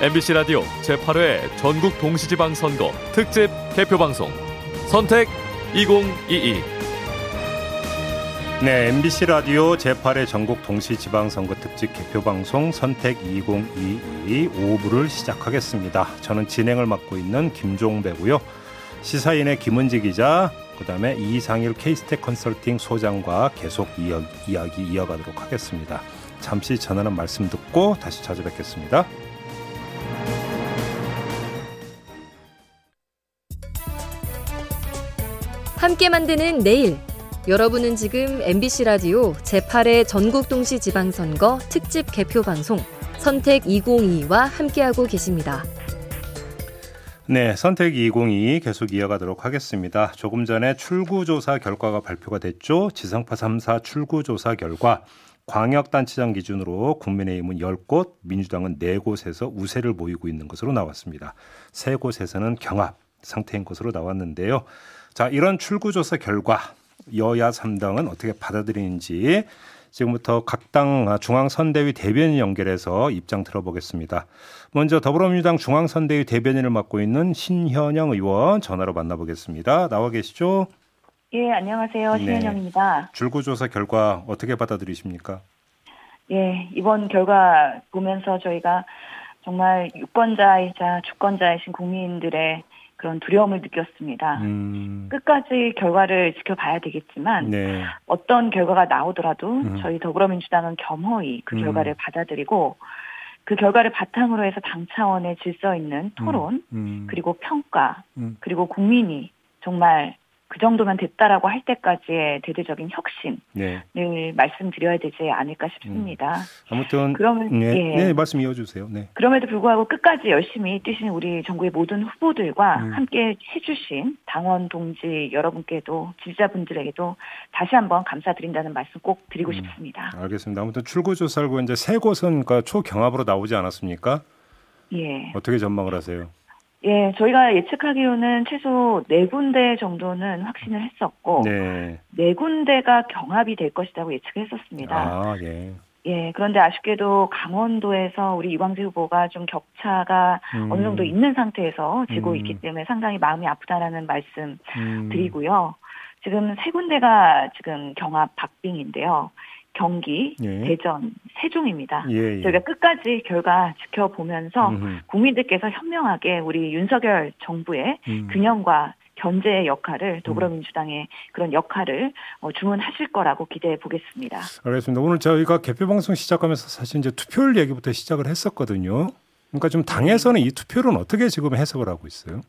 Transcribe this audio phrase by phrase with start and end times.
[0.00, 4.30] MBC 라디오 제8회 전국 동시지방선거 특집 개표방송
[4.86, 5.26] 선택
[5.74, 6.62] 2022
[8.62, 16.06] 네, MBC 라디오 제8회 전국 동시지방선거 특집 개표방송 선택 2022 5부를 시작하겠습니다.
[16.20, 18.38] 저는 진행을 맡고 있는 김종배고요.
[19.02, 23.88] 시사인의 김은지 기자, 그 다음에 이상일 케이스텍 컨설팅 소장과 계속
[24.46, 26.02] 이야기, 이어가도록 하겠습니다.
[26.38, 29.04] 잠시 전하는 말씀 듣고 다시 찾아뵙겠습니다.
[35.78, 36.98] 함께 만드는 내일.
[37.46, 42.78] 여러분은 지금 MBC 라디오 제8회 전국 동시 지방선거 특집 개표 방송
[43.18, 45.62] 선택 2022와 함께하고 계십니다.
[47.26, 50.10] 네, 선택 2022 계속 이어가도록 하겠습니다.
[50.16, 52.90] 조금 전에 출구조사 결과가 발표가 됐죠.
[52.92, 55.04] 지상파 3사 출구조사 결과
[55.46, 61.34] 광역단체장 기준으로 국민의힘은 10곳, 민주당은 4곳에서 우세를 보이고 있는 것으로 나왔습니다.
[61.70, 64.64] 3곳에서는 경합 상태인 것으로 나왔는데요.
[65.18, 66.60] 자, 이런 출구조사 결과
[67.16, 69.42] 여야 3당은 어떻게 받아들이는지
[69.90, 74.26] 지금부터 각 당 중앙선대위 대변인 연결해서 입장 들어보겠습니다.
[74.72, 79.88] 먼저 더불어민주당 중앙선대위 대변인을 맡고 있는 신현영 의원 전화로 만나보겠습니다.
[79.88, 80.68] 나와 계시죠?
[81.32, 82.12] 예, 안녕하세요.
[82.12, 82.18] 네.
[82.18, 83.10] 신현영입니다.
[83.12, 85.40] 줄구조사 결과 어떻게 받아들이십니까?
[86.30, 88.84] 예, 이번 결과 보면서 저희가
[89.42, 92.62] 정말 유권자이자 주권자이신 국민들의
[92.98, 94.40] 그런 두려움을 느꼈습니다.
[94.42, 97.84] 음, 끝까지 결과를 지켜봐야 되겠지만 네.
[98.06, 99.78] 어떤 결과가 나오더라도 음.
[99.80, 101.62] 저희 더불어민주당은 겸허히 그 음.
[101.62, 102.76] 결과를 받아들이고
[103.44, 108.36] 그 결과를 바탕으로 해서 당 차원의 질서 있는 토론 음, 그리고 평가 음.
[108.40, 109.30] 그리고 국민이
[109.62, 110.16] 정말
[110.50, 114.32] 그 정도면 됐다라고 할 때까지의 대대적인 혁신을 네.
[114.34, 116.36] 말씀드려야 되지 않을까 싶습니다.
[116.70, 117.96] 아무튼 그러면 네, 예.
[117.96, 118.88] 네, 말씀 이어주세요.
[118.90, 119.08] 네.
[119.12, 122.92] 그럼에도 불구하고 끝까지 열심히 뛰신 우리 정부의 모든 후보들과 음.
[122.94, 127.16] 함께 해주신 당원 동지 여러분께도 지지자분들에게도
[127.52, 129.54] 다시 한번 감사드린다는 말씀 꼭 드리고 음.
[129.54, 130.10] 싶습니다.
[130.16, 130.62] 알겠습니다.
[130.62, 134.22] 아무튼 출구조사고 이제 세 곳은 그러니까 초경합으로 나오지 않았습니까?
[134.94, 135.30] 예.
[135.34, 136.30] 어떻게 전망을 하세요?
[136.84, 142.34] 예, 저희가 예측하기로는 최소 네 군데 정도는 확신을 했었고, 네, 네.
[142.34, 144.96] 군데가 경합이 될 것이라고 예측을 했었습니다.
[144.96, 145.72] 아, 예.
[146.06, 150.72] 예, 그런데 아쉽게도 강원도에서 우리 이광재 후보가 좀 격차가 음.
[150.72, 152.36] 어느 정도 있는 상태에서 지고 음.
[152.36, 155.08] 있기 때문에 상당히 마음이 아프다라는 말씀 음.
[155.10, 155.74] 드리고요.
[156.22, 159.30] 지금 세 군데가 지금 경합 박빙인데요.
[159.78, 160.64] 경기, 예.
[160.64, 162.04] 대전, 세종입니다.
[162.10, 162.42] 예, 예.
[162.42, 164.98] 저희가 끝까지 결과 지켜보면서 음흠.
[165.06, 168.28] 국민들께서 현명하게 우리 윤석열 정부의 음.
[168.32, 174.40] 균형과 견제의 역할을 더불어민주당의 그런 역할을 어, 주문하실 거라고 기대해 보겠습니다.
[174.64, 175.00] 알겠습니다.
[175.00, 179.08] 오늘 저희가 개표 방송 시작하면서 사실 이제 투표율 얘기부터 시작을 했었거든요.
[179.50, 182.40] 그러니까 좀 당에서는 이 투표율은 어떻게 지금 해석을 하고 있어요?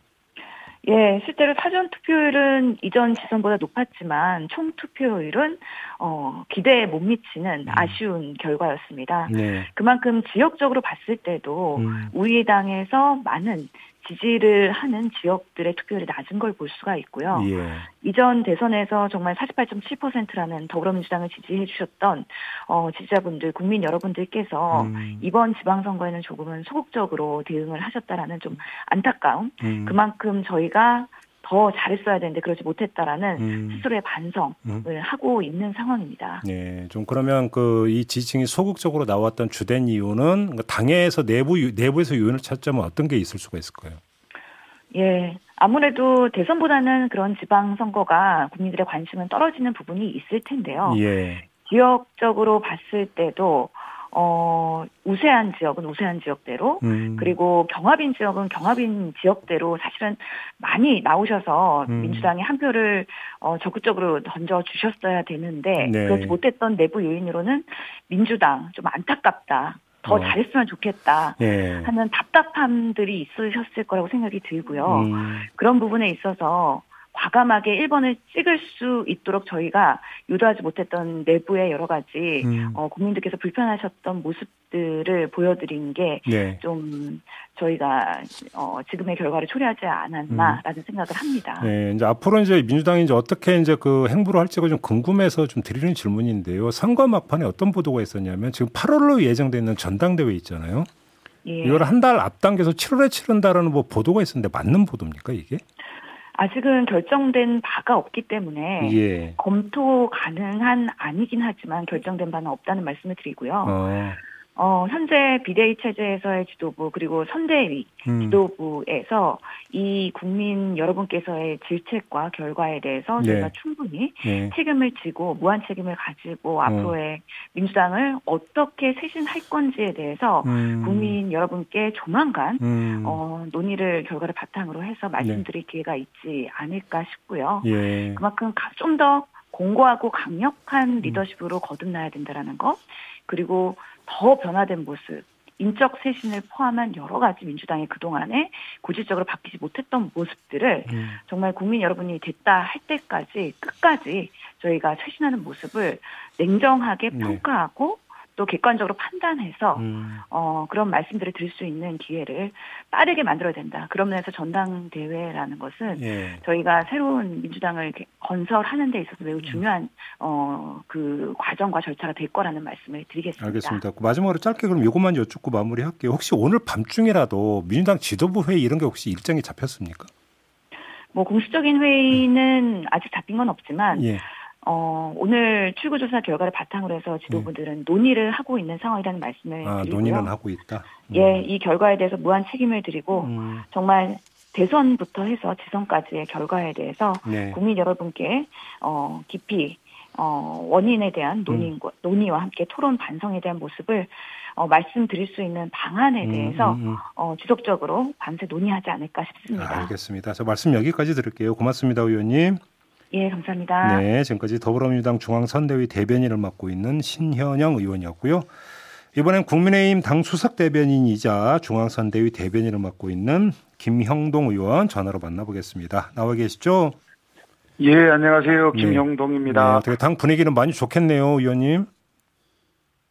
[0.88, 5.58] 예, 실제로 사전 투표율은 이전 지선보다 높았지만 총 투표율은
[6.00, 9.28] 어, 기대에 못 미치는 아쉬운 결과였습니다.
[9.32, 9.68] 네.
[9.74, 12.10] 그만큼 지역적으로 봤을 때도 음.
[12.14, 13.68] 우리 당에서 많은
[14.10, 17.42] 지지를 하는 지역들의 투표율이 낮은 걸 볼 수가 있고요.
[17.46, 17.72] 예.
[18.04, 22.26] 이전 대선에서 정말 48.7%라는 더불어민주당을 지지해 주셨던
[22.68, 25.20] 어, 지지자분들, 국민 여러분들께서 음.
[25.22, 29.86] 이번 지방선거에는 조금은 소극적으로 대응을 하셨다라는 좀 안타까움, 음.
[29.86, 31.08] 그만큼 저희가
[31.50, 33.70] 더 잘했어야 되는데 그러지 못했다라는 음.
[33.76, 34.84] 스스로의 반성을 음.
[35.02, 36.42] 하고 있는 상황입니다.
[36.46, 42.16] 네, 좀 그러면 그 이 지지층이 소극적으로 나왔던 주된 이유는 그 당에서 내부 유- 내부에서
[42.16, 43.94] 요인을 찾자면 어떤 게 있을 수가 있을까요?
[44.96, 45.38] 예.
[45.56, 50.94] 아무래도 대선보다는 그런 지방 선거가 국민들의 관심은 떨어지는 부분이 있을 텐데요.
[50.98, 51.44] 예.
[51.70, 53.70] 지역적으로 봤을 때도
[54.12, 57.16] 어 우세한 지역은 우세한 지역대로 음.
[57.20, 60.18] 그리고 경합인 지역은 경합인 지역대로 사실은
[60.58, 62.02] 많이 나오셔서 음.
[62.02, 63.06] 민주당이 한 표를
[63.40, 66.06] 어 적극적으로 던져 주셨어야 되는데 네.
[66.08, 67.64] 그렇지 못했던 내부 요인으로는
[68.08, 69.78] 민주당 좀 안타깝다.
[70.02, 70.20] 더 어.
[70.20, 71.36] 잘했으면 좋겠다.
[71.42, 71.82] 예.
[71.84, 75.02] 하는 답답함들이 있으셨을 거라고 생각이 들고요.
[75.02, 75.40] 음.
[75.58, 76.82] 그런 부분에 있어서
[77.22, 80.00] 과감하게 1번을 찍을 수 있도록 저희가
[80.30, 82.72] 유도하지 못했던 내부의 여러 가지 음.
[82.74, 86.58] 어, 국민들께서 불편하셨던 모습들을 보여드린 게 네.
[86.62, 87.22] 좀
[87.60, 88.22] 저희가
[88.56, 91.62] 어, 지금의 결과를 초래하지 않았나라는 생각을 합니다.
[91.62, 95.94] 네, 이제 앞으로 이제 민주당이 이제 어떻게 이제 그 행보를 할지가 좀 궁금해서 좀 드리는
[95.94, 96.72] 질문인데요.
[96.72, 100.86] 선거 막판에 어떤 보도가 있었냐면 지금 8월로 예정돼 있는 전당대회 있잖아요.
[101.48, 101.64] 예.
[101.64, 105.58] 이걸 한 달 앞당겨서 7월에 치른다라는 뭐 보도가 있었는데 맞는 보도입니까 이게?
[106.40, 109.34] 아직은 결정된 바가 없기 때문에 예.
[109.36, 113.66] 검토 가능한 아니긴 하지만 결정된 바는 없다는 말씀을 드리고요.
[113.68, 113.90] 어.
[114.62, 118.20] 어, 현재 비대위 체제에서의 지도부 그리고 선대위 음.
[118.20, 119.38] 지도부에서
[119.72, 123.28] 이 국민 여러분께서의 질책과 결과에 대해서 네.
[123.28, 124.50] 저희가 충분히 예.
[124.54, 127.22] 책임을 지고 무한 책임을 가지고 앞으로의
[127.54, 130.84] 민주당을 어떻게 쇄신할 건지에 대해서 음.
[130.84, 133.04] 국민 여러분께 조만간 음.
[133.06, 137.62] 어, 논의를 결과를 바탕으로 해서 말씀드릴 기회가 있지 않을까 싶고요.
[137.66, 138.14] 예.
[138.14, 139.26] 그만큼 좀 더
[139.60, 140.12] 공고하고 음.
[140.14, 142.78] 강력한 리더십으로 거듭나야 된다라는 것
[143.26, 143.76] 그리고
[144.06, 145.24] 더 변화된 모습
[145.62, 148.50] 인적 쇄신을 포함한 여러 가지 민주당이 그동안에
[148.82, 151.10] 고질적으로 바뀌지 못했던 모습들을 음.
[151.28, 156.00] 정말 국민 여러분이 됐다 할 때까지 끝까지 저희가 쇄신하는 모습을
[156.38, 157.20] 냉정하게 네.
[157.20, 158.00] 평가하고
[158.40, 160.18] 또 객관적으로 판단해서 음.
[160.30, 162.54] 어, 그런 말씀들을 드릴 수 있는 기회를
[162.90, 163.88] 빠르게 만들어야 된다.
[163.90, 166.40] 그런 면에서 전당대회라는 것은 예.
[166.46, 167.92] 저희가 새로운 민주당을
[168.22, 169.26] 건설하는 데 있어서 음.
[169.26, 169.90] 매우 중요한
[170.20, 173.46] 어, 그 과정과 절차가 될 거라는 말씀을 드리겠습니다.
[173.46, 173.92] 알겠습니다.
[173.92, 176.12] 그 마지막으로 짧게 그럼 이것만 여쭙고 마무리할게요.
[176.12, 180.06] 혹시 오늘 밤중이라도 민주당 지도부 회의 이런 게 혹시 일정이 잡혔습니까?
[181.12, 184.20] 뭐 공식적인 회의는 아직 잡힌 건 없지만 예.
[184.66, 189.68] 어, 오늘 출구조사 결과를 바탕으로 해서 지도부들은 논의를 하고 있는 상황이라는 말씀을 네.
[189.68, 190.00] 아, 드리고요.
[190.00, 190.84] 논의는 하고 있다.
[191.08, 191.16] 음.
[191.16, 193.62] 예, 이 결과에 대해서 무한 책임을 드리고 음.
[193.72, 194.18] 정말
[194.54, 197.52] 대선부터 해서 지선까지의 결과에 대해서 네.
[197.52, 198.48] 국민 여러분께
[198.82, 199.78] 어, 깊이
[200.18, 201.80] 어, 원인에 대한 논의, 음.
[202.02, 204.08] 논의와 함께 토론 반성에 대한 모습을
[204.56, 206.96] 어, 말씀드릴 수 있는 방안에 대해서 음, 음, 음.
[207.16, 209.74] 어, 지속적으로 밤새 논의하지 않을까 싶습니다.
[209.74, 210.34] 아, 알겠습니다.
[210.34, 211.56] 저 말씀 여기까지 드릴게요.
[211.56, 212.58] 고맙습니다, 의원님.
[213.14, 213.98] 예, 감사합니다.
[213.98, 218.42] 네, 지금까지 더불어민주당 중앙선대위 대변인을 맡고 있는 신현영 의원이었고요.
[219.18, 226.12] 이번엔 국민의힘 당 수석 대변인이자 중앙선대위 대변인을 맡고 있는 김형동 의원 전화로 만나보겠습니다.
[226.14, 226.92] 나와 계시죠?
[227.80, 228.74] 예, 안녕하세요.
[228.76, 228.82] 네.
[228.82, 229.72] 김형동입니다.
[229.72, 231.86] 네, 어떻게 당 분위기는 많이 좋겠네요, 의원님.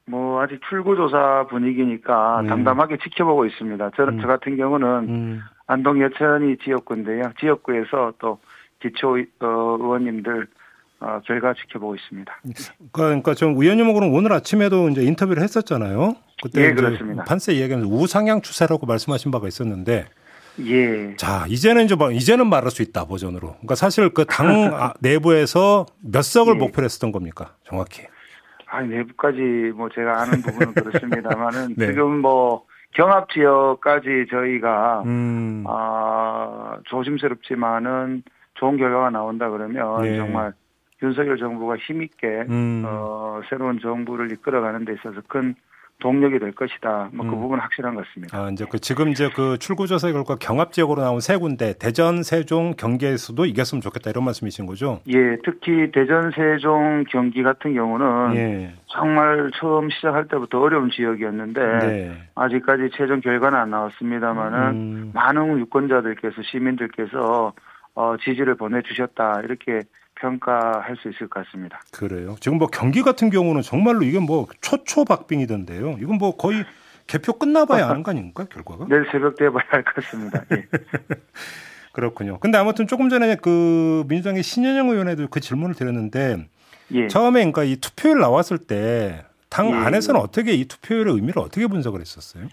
[0.06, 2.48] 뭐 아직 출구조사 분위기니까 네.
[2.48, 3.90] 담담하게 지켜보고 있습니다.
[3.96, 4.20] 저, 음.
[4.20, 7.32] 저 같은 경우는 음, 안동 여천이 지역구인데요.
[7.40, 8.38] 지역구에서 또
[8.80, 10.46] 기초 어, 의원님들
[11.00, 12.40] 어, 결과 지켜보고 있습니다.
[12.92, 16.14] 그러니까 좀 의원님하고는 오늘 아침에도 이제 인터뷰를 했었잖아요.
[16.42, 17.24] 그때 예, 그렇습니다.
[17.24, 20.06] 판세 이야기하면서 우상향 추세라고 말씀하신 바가 있었는데,
[20.66, 21.14] 예.
[21.16, 23.48] 자 이제는 이제 뭐- 이제는 말할 수 있다 버전으로.
[23.52, 26.58] 그러니까 사실 그당 아, 내부에서 몇 석을 예.
[26.58, 28.02] 목표로 했었던 겁니까, 정확히?
[28.66, 31.86] 아, 내부까지 뭐 제가 아는 부분은 그렇습니다만은 네.
[31.86, 38.22] 지금 뭐 경합 지역까지 저희가 음, 아, 조심스럽지만은
[38.58, 40.16] 좋은 결과가 나온다 그러면 네.
[40.16, 40.52] 정말
[41.02, 42.82] 윤석열 정부가 힘있게 음.
[42.86, 45.54] 어, 새로운 정부를 이끌어가는 데 있어서 큰
[46.00, 47.10] 동력이 될 것이다.
[47.12, 47.40] 뭐그 음.
[47.40, 48.38] 부분은 확실한 것 같습니다.
[48.38, 52.74] 아, 이제 그 지금 이제 그 출구조사 결과 경합 지역으로 나온 세 군데 대전, 세종,
[52.76, 55.00] 경기에서도 이겼으면 좋겠다 이런 말씀이신 거죠?
[55.08, 58.74] 예, 특히 대전, 세종, 경기 같은 경우는 예.
[58.86, 62.22] 정말 처음 시작할 때부터 어려운 지역이었는데 네.
[62.36, 67.52] 아직까지 최종 결과는 안 나왔습니다만은 음, 많은 유권자들께서 시민들께서
[67.98, 69.82] 어, 지지를 보내주셨다 이렇게
[70.14, 71.80] 평가할 수 있을 것 같습니다.
[71.92, 72.36] 그래요.
[72.38, 75.96] 지금 뭐 경기 같은 경우는 정말로 이게 뭐 초초박빙이던데요.
[76.00, 76.64] 이건 뭐 거의
[77.08, 78.86] 개표 끝나봐야 하는 거 아닙니까 결과가?
[78.88, 80.44] 내일 새벽 때 봐야 할 것 같습니다.
[80.52, 80.66] 예.
[81.92, 82.38] 그렇군요.
[82.38, 86.46] 근데 아무튼 조금 전에 그 민주당의 신현영 의원에도 그 질문을 드렸는데
[86.92, 87.08] 예.
[87.08, 90.22] 처음에 그러니까 이 투표율 나왔을 때당 예, 안에서는 예.
[90.22, 92.44] 어떻게 이 투표율의 의미를 어떻게 분석을 했었어요?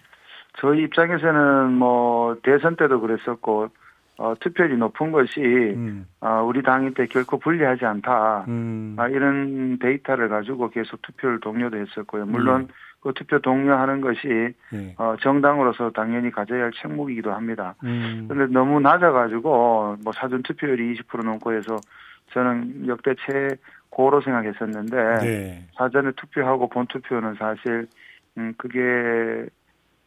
[0.60, 3.69] 저희 입장에서는 뭐 대선 때도 그랬었고
[4.17, 8.45] 어, 투표율이 높은 것이 음, 어, 우리 당한테 결코 불리하지 않다.
[8.48, 12.25] 음, 아, 이런 데이터를 가지고 계속 투표를 독려도 했었고요.
[12.25, 12.69] 물론
[13.01, 14.95] 그 투표 독려하는 것이 예.
[14.98, 17.75] 어, 정당으로서 당연히 가져야 할 책무이기도 합니다.
[17.84, 21.79] 음, 그런데 너무 낮아가지고 뭐 사전 투표율이 20% 넘고 해서
[22.34, 25.67] 저는 역대 최고로 생각했었는데 네.
[25.77, 27.88] 사전에 투표하고 본 투표는 사실
[28.38, 29.45] 음 그게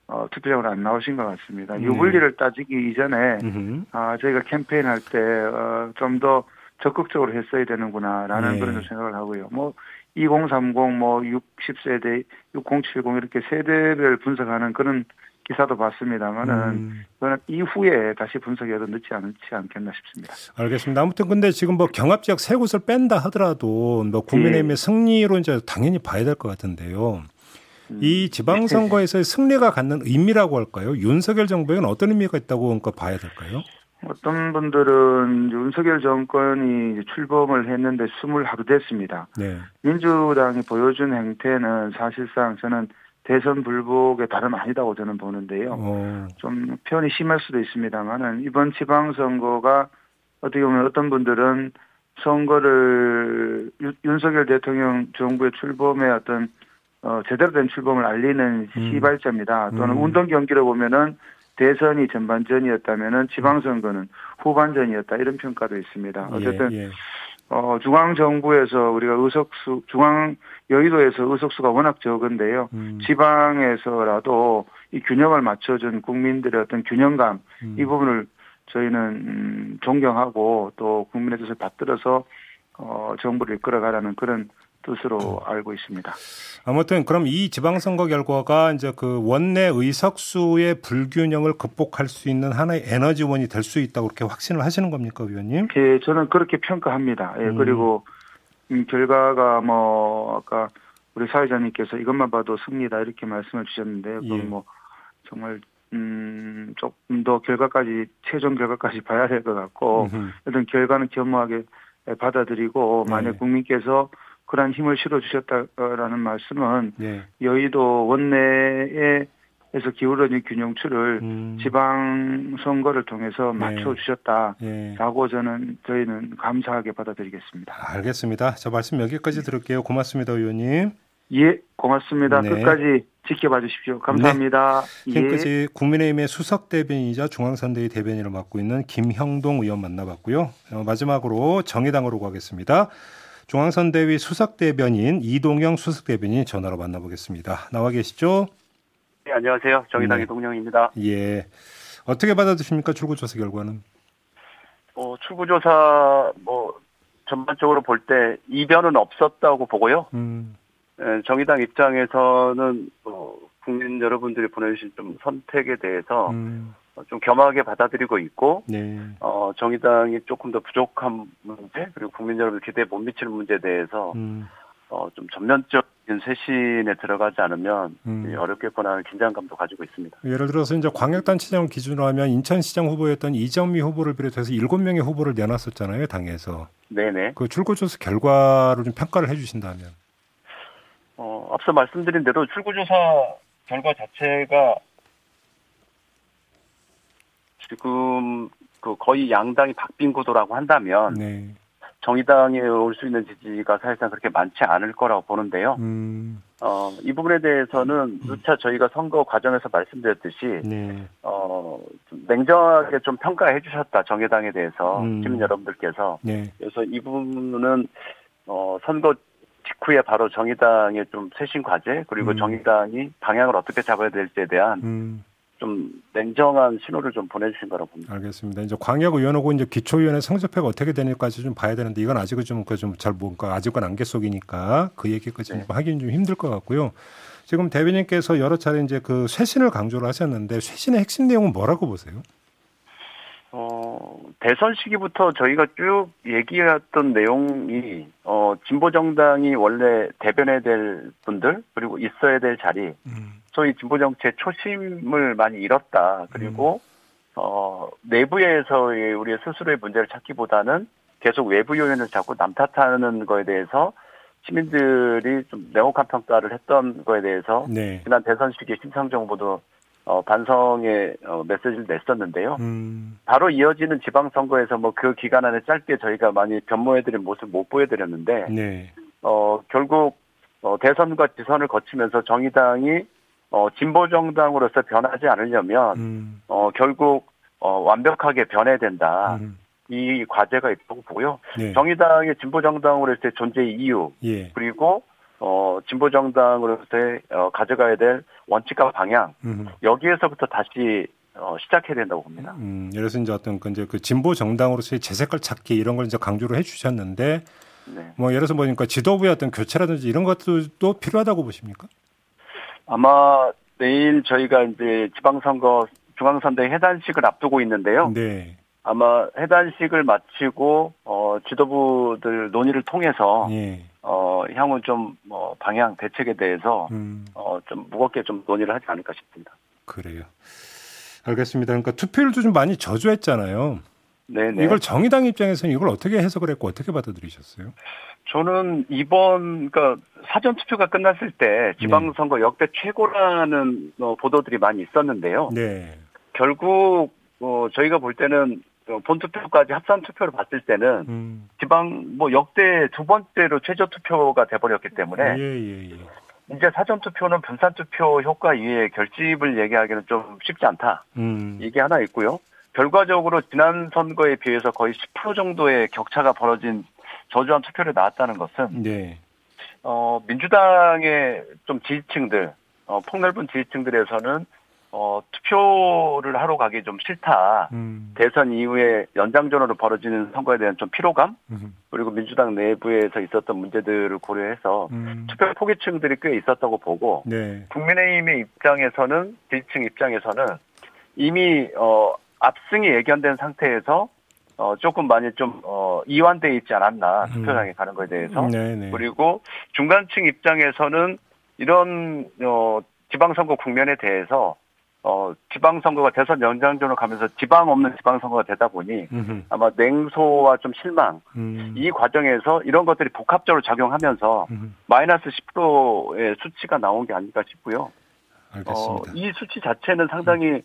[0.09, 1.77] 어, 투표장으로 안 나오신 것 같습니다.
[1.77, 1.83] 네.
[1.85, 3.85] 유불리를 따지기 이전에 음흠.
[3.93, 6.45] 아 저희가 캠페인 할때 어, 좀더
[6.83, 8.59] 적극적으로 했어야 되는구나라는 네.
[8.59, 9.49] 그런 좀 생각을 하고요.
[9.53, 9.75] 뭐
[10.15, 12.25] 2030, 뭐 60세대,
[12.55, 15.05] 6070 이렇게 세대별 분석하는 그런
[15.45, 20.35] 기사도 봤습니다만은 음, 그거는 이후에 다시 분석해도 늦지 않지 않겠나 싶습니다.
[20.57, 21.01] 알겠습니다.
[21.01, 24.77] 아무튼 근데 지금 뭐 경합 지역 세 곳을 뺀다 하더라도 뭐 국민의힘의 예.
[24.77, 27.23] 승리로 이제 당연히 봐야 될 것 같은데요.
[27.91, 27.99] 음.
[28.03, 30.97] 이 지방선거에서의 승리가 갖는 의미라고 할까요?
[30.97, 33.63] 윤석열 정부에는 어떤 의미가 있다고 그러니까 봐야 될까요?
[34.07, 39.27] 어떤 분들은 윤석열 정권이 출범을 했는데 20하루 됐습니다.
[39.37, 39.59] 네.
[39.83, 42.89] 민주당이 보여준 행태는 사실상 저는
[43.25, 45.77] 대선 불복의 다름 아니다고 저는 보는데요.
[45.79, 49.89] 어, 좀 표현이 심할 수도 있습니다만은 이번 지방선거가
[50.41, 51.73] 어떻게 보면 어떤 분들은
[52.23, 56.49] 선거를 윤- 윤석열 대통령 정부의 출범의 어떤
[57.03, 58.93] 어, 제대로 된 출범을 알리는 음.
[58.93, 59.71] 시발점이다.
[59.71, 60.03] 또는 음.
[60.03, 61.17] 운동 경기로 보면은
[61.57, 66.29] 대선이 전반전이었다면은 지방선거는 후반전이었다 이런 평가도 있습니다.
[66.33, 66.91] 어쨌든 예, 예.
[67.51, 70.37] 어, 중앙 정부에서 우리가 의석수 중앙
[70.71, 72.69] 여의도에서 의석수가 워낙 적은데요.
[72.75, 77.77] 음, 지방에서라도 이 균형을 맞춰준 국민들의 어떤 균형감 음.
[77.79, 78.27] 이 부분을
[78.67, 82.25] 저희는 음, 존경하고 또 국민의 뜻을 받들어서
[82.79, 84.49] 어, 정부를 이끌어가라는 그런
[84.83, 86.13] 뜻으로 알고 있습니다.
[86.65, 93.49] 아무튼 그럼 이 지방선거 결과가 이제 그 원내 의석수의 불균형을 극복할 수 있는 하나의 에너지원이
[93.49, 95.69] 될 수 있다고 그렇게 확신을 하시는 겁니까, 위원님?
[95.77, 97.35] 예, 저는 그렇게 평가합니다.
[97.39, 97.57] 예, 음.
[97.57, 98.05] 그리고
[98.71, 100.69] 음, 결과가 뭐 아까
[101.15, 104.21] 우리 사회자님께서 이것만 봐도 승리다 이렇게 말씀을 주셨는데요.
[104.23, 104.29] 예.
[104.29, 104.65] 그건 뭐
[105.29, 105.61] 정말
[105.93, 110.29] 음, 조금 더 결과까지 최종 결과까지 봐야 될 것 같고 음흠.
[110.47, 111.65] 일단 결과는 겸허하게
[112.19, 113.13] 받아들이고 네.
[113.15, 114.09] 만약 국민께서
[114.49, 117.23] 그러한 힘을 실어 주셨다라는 말씀은 네.
[117.43, 119.27] 여의도 원내에서
[119.95, 123.59] 기울어진 균형추를 음, 지방 선거를 통해서 네.
[123.59, 124.57] 맞춰 주셨다.
[124.63, 124.95] 예.
[124.99, 127.75] 라고 저는 저희는 감사하게 받아들이겠습니다.
[127.95, 128.55] 알겠습니다.
[128.55, 129.83] 저 말씀 여기까지 들을게요.
[129.83, 130.93] 고맙습니다, 위원님.
[131.35, 132.41] 예, 고맙습니다.
[132.41, 132.49] 네.
[132.49, 133.99] 끝까지 지켜봐 주십시오.
[133.99, 134.83] 감사합니다.
[135.09, 135.13] 예.
[135.13, 140.51] 핑크지 국민의힘의 수석 대변인이자 중앙선대위 대변인을 맡고 있는 김형동 의원 만나봤고요.
[140.73, 142.89] 어, 마지막으로 정의당으로 가겠습니다.
[143.49, 147.71] 중앙선대위 수석 대변인 이동영 수석 대변인 전화로 만나보겠습니다.
[147.73, 148.47] 나와 계시죠?
[149.25, 149.87] 네, 안녕하세요.
[149.91, 150.29] 정의당의 네.
[150.29, 150.93] 동영입니다.
[150.99, 151.47] 예.
[152.05, 152.93] 어떻게 받아들십니까?
[152.93, 153.83] 출구조사 결과는?
[154.95, 156.79] 어, 출구조사 뭐
[157.27, 160.07] 전반적으로 볼 때 이변은 없었다고 보고요.
[160.13, 160.55] 음,
[161.01, 168.19] 에, 정의당 입장에서는 어, 국민 여러분들이 보내주신 좀 선택에 대해서 음, 어, 좀 겸하게 받아들이고
[168.19, 168.99] 있고 네.
[169.21, 174.47] 어, 정의당이 조금 더 부족한 문제 그리고 국민 여러분 기대에 못 미치는 문제에 대해서 음,
[174.91, 178.35] 어, 좀 전면적인 쇄신에 들어가지 않으면 음.
[178.39, 180.19] 어렵겠구나 긴장감도 가지고 있습니다.
[180.25, 186.07] 예를 들어서 이제 광역단체장을 기준으로 하면 인천시장 후보였던 이정미 후보를 비롯해서 일곱 명의 후보를 내놨었잖아요,
[186.07, 186.69] 당에서.
[186.89, 187.33] 네네.
[187.35, 189.81] 그 출구조사 결과를 좀 평가를 해주신다면.
[191.19, 192.95] 어, 앞서 말씀드린 대로 출구조사
[193.67, 194.77] 결과 자체가
[197.69, 198.49] 지금
[198.81, 201.49] 그 거의 양당이 박빙 구도라고 한다면 네.
[202.01, 205.77] 정의당에 올 수 있는 지지가 사실상 그렇게 많지 않을 거라고 보는데요.
[205.81, 211.07] 음, 어, 이 부분에 대해서는 누차 저희가 선거 과정에서 말씀드렸듯이 네.
[211.23, 214.05] 어, 좀 냉정하게 좀 평가해 주셨다.
[214.05, 215.23] 정의당에 대해서 음.
[215.23, 216.53] 시민 여러분들께서 네.
[216.59, 217.89] 그래서 이 부분은
[218.47, 219.13] 어, 선거
[219.67, 222.37] 직후에 바로 정의당의 좀 쇄신 과제 그리고 음.
[222.37, 225.25] 정의당이 방향을 어떻게 잡아야 될지에 대한 음,
[225.59, 228.15] 좀 냉정한 신호를 좀 보내주신 거라고 봅니다.
[228.15, 228.63] 알겠습니다.
[228.63, 233.83] 이제 광역의원하고 이제 기초위원회 성적표가 어떻게 되는지까지 좀 봐야 되는데 이건 아직은 좀그좀잘 뭔가 아직은
[233.83, 235.65] 안개 속이니까 그 얘기까지 네.
[235.65, 236.93] 좀 하기는 좀 힘들 것 같고요.
[237.45, 242.23] 지금 대변인께서 여러 차례 이제 그 쇄신을 강조를 하셨는데 쇄신의 핵심 내용은 뭐라고 보세요?
[243.51, 252.39] 어, 대선 시기부터 저희가 쭉 얘기했던 내용이, 어, 진보정당이 원래 대변해야 될 분들, 그리고 있어야
[252.39, 256.29] 될 자리, 음, 소위 진보 정치의 초심을 많이 잃었다.
[256.31, 256.81] 그리고,
[257.35, 260.87] 어, 내부에서의 우리의 스스로의 문제를 찾기보다는
[261.19, 263.93] 계속 외부 요인을 자꾸 남 탓하는 거에 대해서
[264.43, 268.01] 시민들이 좀 냉혹한 평가를 했던 거에 대해서 네.
[268.05, 269.61] 지난 대선 시기에 심상정부도
[270.05, 272.59] 어, 반성의 어, 메시지를 냈었는데요.
[272.61, 278.47] 음, 바로 이어지는 지방선거에서 뭐 그 기간 안에 짧게 저희가 많이 변모해드린 모습 못 보여드렸는데,
[278.51, 278.93] 네.
[279.23, 280.17] 어, 결국,
[280.63, 283.03] 어, 대선과 지선을 거치면서 정의당이,
[283.51, 287.27] 어, 진보 정당으로서 변하지 않으려면, 음, 어, 결국,
[287.61, 289.39] 어, 완벽하게 변해야 된다.
[289.41, 291.39] 음, 이 과제가 있다고 보고요.
[291.57, 291.73] 네.
[291.73, 294.51] 정의당의 진보 정당으로서의 존재의 이유, 예.
[294.53, 295.03] 그리고,
[295.41, 299.67] 어, 진보 정당으로서의, 어, 가져가야 될 원칙과 방향, 음.
[299.83, 302.53] 여기에서부터 다시, 어, 시작해야 된다고 봅니다.
[302.59, 306.19] 음, 예를 들어서 이제 어떤 그 이제 그 진보 정당으로서의 재색깔 찾기 이런 걸 이제
[306.19, 307.45] 강조를 해주셨는데
[307.95, 308.13] 네.
[308.17, 311.87] 뭐 예를 들어서 보니까 지도부의 어떤 교체라든지 이런 것들도 필요하다고 보십니까?
[312.89, 315.87] 아마 내일 저희가 이제 지방선거
[316.19, 318.11] 중앙선대 해단식을 앞두고 있는데요.
[318.13, 326.89] 네, 아마 해단식을 마치고 어 지도부들 논의를 통해서 예, 어 향후 좀뭐 방향 대책에 대해서
[326.91, 329.53] 음, 어좀 무겁게 좀 논의를 하지 않을까 싶습니다.
[329.85, 330.23] 그래요.
[331.25, 331.73] 알겠습니다.
[331.73, 333.81] 그러니까 투표율도 좀 많이 저조했잖아요.
[334.29, 334.65] 네네.
[334.65, 337.73] 이걸 정의당 입장에서는 이걸 어떻게 해석을 했고 어떻게 받아들이셨어요?
[338.29, 345.51] 저는 이번 그러니까 사전 투표가 끝났을 때 지방선거 역대 최고라는 어, 보도들이 많이 있었는데요.
[345.55, 345.99] 네,
[346.35, 352.89] 결국 어, 저희가 볼 때는 어, 본투표까지 합산 투표를 봤을 때는 음, 지방 뭐 역대
[352.93, 355.97] 두 번째로 최저 투표가 돼버렸기 때문에 예, 예, 예.
[356.55, 361.05] 이제 사전 투표는 분산 투표 효과 이외에 결집을 얘기하기는 좀 쉽지 않다.
[361.17, 361.59] 음.
[361.61, 362.39] 이게 하나 있고요.
[362.73, 366.85] 결과적으로 지난 선거에 비해서 거의 10% 정도의 격차가 벌어진
[367.29, 369.19] 저조한 투표를 나왔다는 것은 네.
[369.83, 372.53] 어, 민주당의 좀 지지층들,
[372.87, 374.47] 어, 폭넓은 지지층들에서는
[374.91, 377.69] 어, 투표를 하러 가기 좀 싫다.
[377.73, 378.15] 음.
[378.17, 381.77] 대선 이후에 연장전으로 벌어지는 선거에 대한 좀 피로감, 음.
[381.91, 385.27] 그리고 민주당 내부에서 있었던 문제들을 고려해서 음.
[385.29, 387.67] 투표 포기층들이 꽤 있었다고 보고 네.
[387.69, 390.47] 국민의힘의 입장에서는 지지층 입장에서는
[391.17, 394.09] 이미 어 압승이 예견된 상태에서
[394.59, 398.91] 어 조금 많이 좀 어 이완돼 있지 않았나 투표장에 가는 거에 대해서 네, 네.
[398.91, 399.41] 그리고
[399.73, 401.19] 중간층 입장에서는
[401.59, 404.57] 이런 어 지방선거 국면에 대해서
[405.03, 409.43] 어 지방선거가 대선 연장전으로 가면서 지방 없는 지방선거가 되다 보니 음흠.
[409.49, 411.75] 아마 냉소와 좀 실망 음.
[411.77, 414.75] 이 과정에서 이런 것들이 복합적으로 작용하면서 음.
[414.87, 415.25] 마이너스
[415.55, 417.79] 10%의 수치가 나온 게 아닐까 싶고요.
[417.81, 417.93] 어,
[418.53, 419.13] 알겠습니다.
[419.15, 420.63] 이 수치 자체는 상당히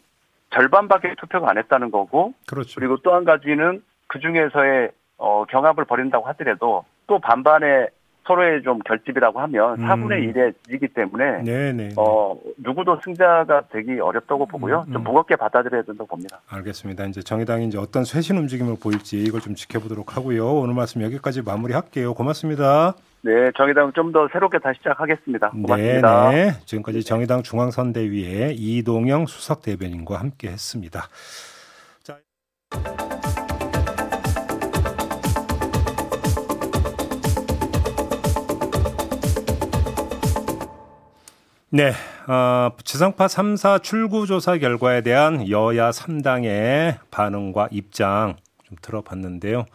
[0.54, 2.80] 절반밖에 투표가 안 했다는 거고, 그렇죠.
[2.80, 7.88] 그리고 또 한 가지는 그 중에서의 어, 경합을 벌인다고 하더라도 또 반반의
[8.26, 9.86] 서로의 좀 결집이라고 하면 음.
[9.86, 11.90] 4분의 1의 이기 때문에 네, 네.
[11.98, 14.86] 어, 누구도 승자가 되기 어렵다고 보고요.
[14.88, 15.04] 음, 좀 음.
[15.04, 16.40] 무겁게 받아들여야 된다고 봅니다.
[16.50, 17.06] 알겠습니다.
[17.06, 20.48] 이제 정의당이 이제 어떤 쇄신 움직임을 보일지 이걸 좀 지켜보도록 하고요.
[20.54, 22.14] 오늘 말씀 여기까지 마무리할게요.
[22.14, 22.94] 고맙습니다.
[23.26, 25.52] 네, 정의당 좀 더 새롭게 다시 시작하겠습니다.
[25.52, 26.30] 고맙습니다.
[26.32, 26.52] 네, 네.
[26.66, 31.08] 지금까지 정의당 중앙선대위의 이동영 수석 대변인과 함께했습니다.
[32.04, 32.20] 자.
[41.70, 41.92] 네,
[42.28, 49.66] 어, 지상파 3사 출구조사 결과에 대한 여야 3당의 반응과 입장 좀 들어봤는데요.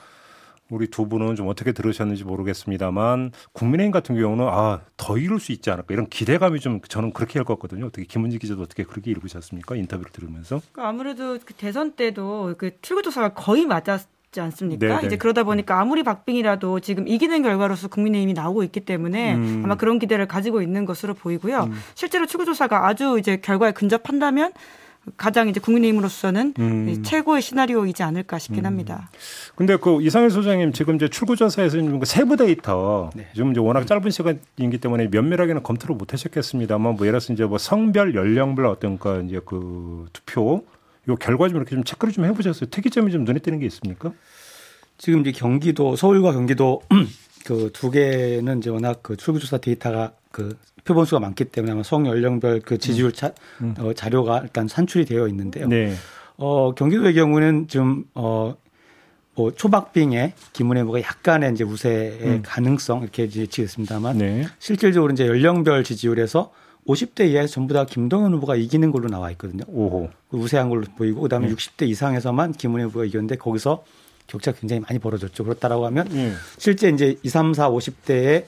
[0.70, 5.70] 우리 두 분은 좀 어떻게 들으셨는지 모르겠습니다만 국민의힘 같은 경우는 아 더 이룰 수 있지
[5.70, 7.87] 않을까 이런 기대감이 좀 저는 그렇게 읽었거든요.
[7.87, 9.74] 어떻게 김은지 기자도 어떻게 그렇게 읽으셨습니까?
[9.76, 14.87] 인터뷰를 들으면서 그러니까 아무래도 그 대선 때도 그 출구조사가 거의 맞았 지 않습니까?
[14.87, 15.07] 네네.
[15.07, 19.62] 이제 그러다 보니까 아무리 박빙이라도 지금 이기는 결과로서 국민의힘이 나오고 있기 때문에 음.
[19.64, 21.70] 아마 그런 기대를 가지고 있는 것으로 보이고요.
[21.94, 24.52] 실제로 출구조사가 아주 이제 결과에 근접한다면
[25.16, 27.03] 가장 이제 국민의힘으로서는 음.
[27.03, 29.11] 최고의 시나리오이지 않을까 싶긴 합니다.
[29.57, 33.27] 근데 그 이상일 소장님 지금 이제 출구조사에서 그 세부 데이터 네.
[33.35, 37.59] 지금 이제 워낙 짧은 시간이기 때문에 면밀하게는 검토를 못 하셨겠습니다만 뭐 예를 들어서 이제 뭐
[37.59, 40.64] 성별 연령별 어떤 그 이제 그 투표
[41.09, 42.71] 요 결과 좀 이렇게 좀 체크를 좀 해보셨어요.
[42.71, 44.12] 특이점이 좀 눈에 띄는 게 있습니까?
[44.99, 46.83] 지금 이제 경기도 서울과 경기도
[47.47, 52.61] 그 두 개는 이제 워낙 그 출구조사 데이터가 그 표본수가 많기 때문에 아마 성 연령별
[52.61, 53.33] 그 지지율 차,
[53.79, 55.66] 어, 자료가 일단 산출이 되어 있는데요.
[55.66, 55.94] 네.
[56.37, 58.57] 어, 경기도의 경우는 좀 어,
[59.35, 62.42] 뭐 초박빙의 김은혜 후보가 약간의 이제 우세의 음.
[62.44, 64.46] 가능성 이렇게 이제 지었습니다만 네.
[64.61, 66.53] 실질적으로 이제 연령별 지지율에서
[66.87, 69.64] 50대 이하에서 전부 다 김동연 후보가 이기는 걸로 나와 있거든요.
[69.66, 70.09] 오호.
[70.31, 71.55] 그 우세한 걸로 보이고 그다음에 네.
[71.55, 73.85] 60대 이상에서만 김은혜 후보가 이겼는데 거기서
[74.29, 75.42] 격차 가 굉장히 많이 벌어졌죠.
[75.42, 76.33] 그렇다라고 하면 예.
[76.59, 78.44] 실제 이제 2, 3, 4, 50대의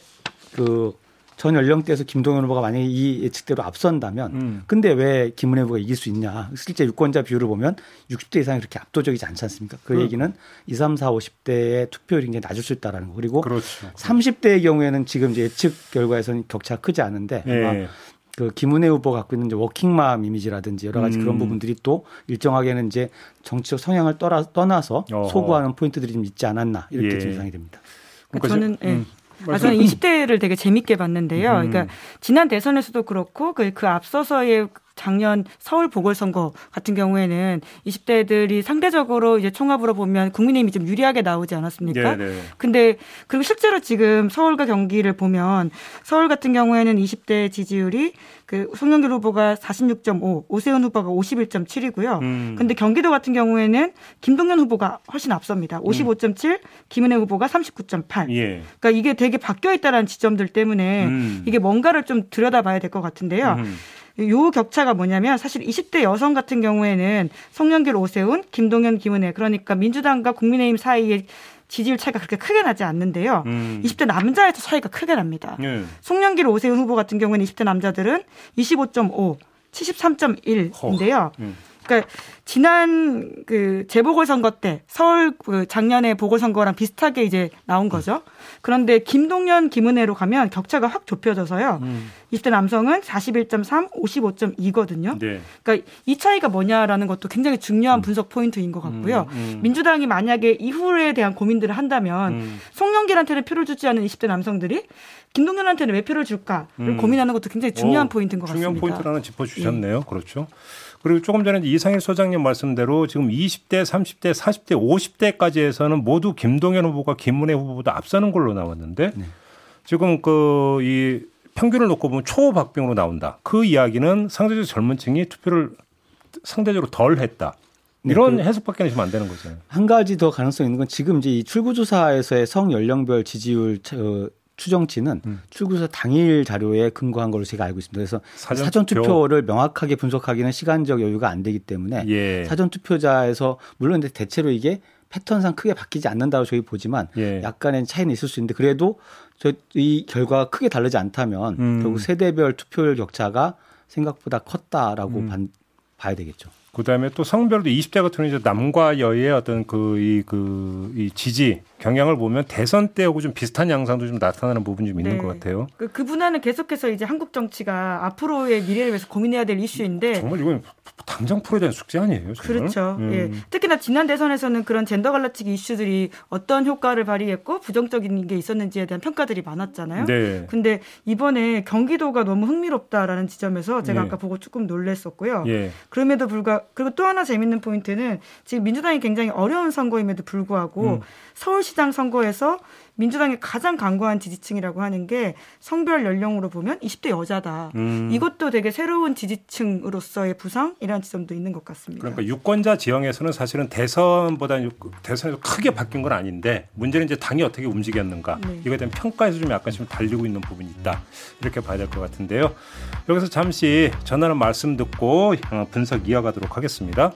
[0.54, 0.94] 그
[1.40, 4.62] 전 연령대에서 김동연 후보가 만약에 이 예측대로 앞선다면 음.
[4.66, 6.50] 근데 왜 김은혜 후보가 이길 수 있냐.
[6.54, 7.76] 실제 유권자 비율을 보면
[8.10, 9.78] 60대 이상이 그렇게 압도적이지 않지 않습니까?
[9.82, 10.02] 그 음.
[10.02, 10.34] 얘기는
[10.66, 13.14] 2, 3, 4, 50대의 투표율이 굉장히 낮을 수 있다라는 거.
[13.14, 13.90] 그리고 그렇죠.
[13.94, 17.88] 30대의 경우에는 지금 이제 예측 결과에서는 격차가 크지 않은데 예.
[18.36, 21.22] 그 김은혜 후보 갖고 있는 이제 워킹맘 이미지라든지 여러 가지 음.
[21.22, 23.08] 그런 부분들이 또 일정하게는 이제
[23.44, 25.28] 정치적 성향을 떠나, 떠나서 어허.
[25.30, 27.18] 소구하는 포인트들이 좀 있지 않았나 이렇게 예.
[27.18, 27.80] 좀 예상이 됩니다.
[28.28, 28.94] 그러니까 그러니까 저는 예.
[28.98, 29.06] 음.
[29.48, 31.50] 아, 저는 20대를 되게 재밌게 봤는데요.
[31.50, 31.70] 음.
[31.70, 34.68] 그러니까 지난 대선에서도 그렇고 그, 그 앞서서의
[35.00, 42.16] 작년 서울 보궐선거 같은 경우에는 20대들이 상대적으로 이제 총합으로 보면 국민의힘이 좀 유리하게 나오지 않았습니까?
[42.16, 42.38] 네, 네.
[42.58, 45.70] 근데 그리고 실제로 지금 서울과 경기를 보면
[46.02, 48.12] 서울 같은 경우에는 20대 지지율이
[48.44, 52.20] 그 송영길 후보가 46.5, 오세훈 후보가 51.7이고요.
[52.20, 52.56] 음.
[52.58, 55.80] 근데 경기도 같은 경우에는 김동연 후보가 훨씬 앞섭니다.
[55.80, 58.28] 55.7, 김은혜 후보가 39.8.
[58.34, 58.62] 예.
[58.80, 61.42] 그러니까 이게 되게 바뀌어 있다라는 지점들 때문에 음.
[61.46, 63.54] 이게 뭔가를 좀 들여다봐야 될 것 같은데요.
[63.58, 63.76] 음.
[64.18, 70.76] 요 격차가 뭐냐면 사실 20대 여성 같은 경우에는 송영길, 오세훈, 김동연, 김은혜 그러니까 민주당과 국민의힘
[70.76, 71.26] 사이에
[71.68, 73.44] 지지율 차이가 그렇게 크게 나지 않는데요.
[73.46, 73.80] 음.
[73.84, 75.56] 20대 남자에서 차이가 크게 납니다.
[75.62, 75.84] 예.
[76.00, 78.24] 송영길, 오세훈 후보 같은 경우에는 20대 남자들은
[78.58, 79.36] 25.5,
[79.70, 81.30] 73.1인데요.
[81.38, 81.56] 음.
[81.90, 82.08] 그러니까
[82.44, 88.22] 지난 그 재보궐선거 때 서울 그 작년에 보궐선거랑 비슷하게 이제 나온 거죠.
[88.62, 91.80] 그런데 김동연, 김은혜로 가면 격차가 확 좁혀져서요.
[91.82, 92.10] 음.
[92.32, 95.18] 20대 남성은 41.3, 55.2거든요.
[95.18, 95.40] 네.
[95.62, 99.26] 그러니까 이 차이가 뭐냐라는 것도 굉장히 중요한 분석 포인트인 것 같고요.
[99.32, 99.60] 음, 음.
[99.62, 102.60] 민주당이 만약에 이후에 대한 고민들을 한다면 음.
[102.72, 104.84] 송영길한테는 표를 주지 않은 20대 남성들이
[105.32, 106.96] 김동연한테는 왜 표를 줄까를 음.
[106.96, 108.80] 고민하는 것도 굉장히 중요한 어, 포인트인 것 중요한 같습니다.
[108.80, 109.96] 중요한 포인트라는 짚어주셨네요.
[109.98, 110.02] 예.
[110.08, 110.46] 그렇죠.
[111.02, 117.54] 그리고 조금 전에 이상일 소장님 말씀대로 지금 20대, 30대, 40대, 50대까지에서는 모두 김동연 후보가 김은혜
[117.54, 119.24] 후보보다 앞서는 걸로 나왔는데 네.
[119.84, 121.20] 지금 그 이
[121.54, 123.38] 평균을 놓고 보면 초박빙으로 나온다.
[123.42, 125.70] 그 이야기는 상대적 젊은 층이 투표를
[126.42, 127.54] 상대적으로 덜 했다.
[128.02, 129.50] 네, 이런 네, 그 해석밖에 내시면 안 되는 거죠.
[129.68, 133.78] 한 가지 더 가능성이 있는 건 지금 이제 이 출구조사에서의 성 연령별 지지율
[134.60, 135.40] 추정치는 음.
[135.48, 137.96] 출구조사 당일 자료에 근거한 걸로 제가 알고 있습니다.
[137.96, 142.44] 그래서 사전, 사전 투표 를 명확하게 분석하기는 시간적 여유가 안 되기 때문에 예.
[142.44, 147.42] 사전 투표자에서 물론 대체로 이게 패턴상 크게 바뀌지 않는다고 저희 보지만 예.
[147.42, 148.98] 약간의 차이는 있을 수 있는데 그래도
[149.38, 151.82] 저이 결과가 크게 다르지 않다면 음.
[151.82, 153.54] 결국 세대별 투표율 격차가
[153.88, 155.48] 생각보다 컸다라고 음.
[155.96, 156.50] 봐야 되겠죠.
[156.74, 163.20] 그다음에 또 성별도 20대 같은 이제 남과 여의 어떤 그이그이 지지 경향을 보면 대선 때하고
[163.20, 165.22] 좀 비슷한 양상도 좀 나타나는 부분이 좀 있는 네.
[165.22, 165.66] 것 같아요.
[165.76, 170.62] 그, 그 분야는 계속해서 이제 한국 정치가 앞으로의 미래를 위해서 고민해야 될 이슈인데 정말 이건
[171.06, 172.34] 당장 풀어야 되는 숙제 아니에요?
[172.34, 172.42] 정말?
[172.46, 172.96] 그렇죠.
[172.98, 173.12] 음.
[173.12, 173.30] 예.
[173.50, 179.42] 특히나 지난 대선에서는 그런 젠더 갈라치기 이슈들이 어떤 효과를 발휘했고 부정적인 게 있었는지에 대한 평가들이
[179.42, 180.04] 많았잖아요.
[180.04, 180.46] 네.
[180.48, 184.06] 근데 이번에 경기도가 너무 흥미롭다라는 지점에서 제가 예.
[184.06, 185.44] 아까 보고 조금 놀랬었고요.
[185.46, 185.70] 예.
[185.88, 191.00] 그럼에도 불구하고 그리고 또 하나 재밌는 포인트는 지금 민주당이 굉장히 어려운 선거임에도 불구하고 음.
[191.34, 192.58] 서울시 장 선거에서
[192.96, 197.70] 민주당의 가장 강고한 지지층이라고 하는 게 성별 연령으로 보면 20대 여자다.
[197.74, 198.10] 음.
[198.12, 202.02] 이것도 되게 새로운 지지층으로서의 부상이라는 지점도 있는 것 같습니다.
[202.02, 204.56] 그러니까 유권자 지형에서는 사실은 대선보다
[205.02, 208.60] 대선에서 크게 바뀐 건 아닌데 문제는 이제 당이 어떻게 움직였는가 네.
[208.64, 211.00] 이거에 대한 평가에서 좀 약간 좀 달리고 있는 부분이 있다
[211.40, 212.54] 이렇게 봐야 될 것 같은데요.
[213.08, 217.12] 여기서 잠시 전하는 말씀 듣고 어, 분석 이어가도록 하겠습니다.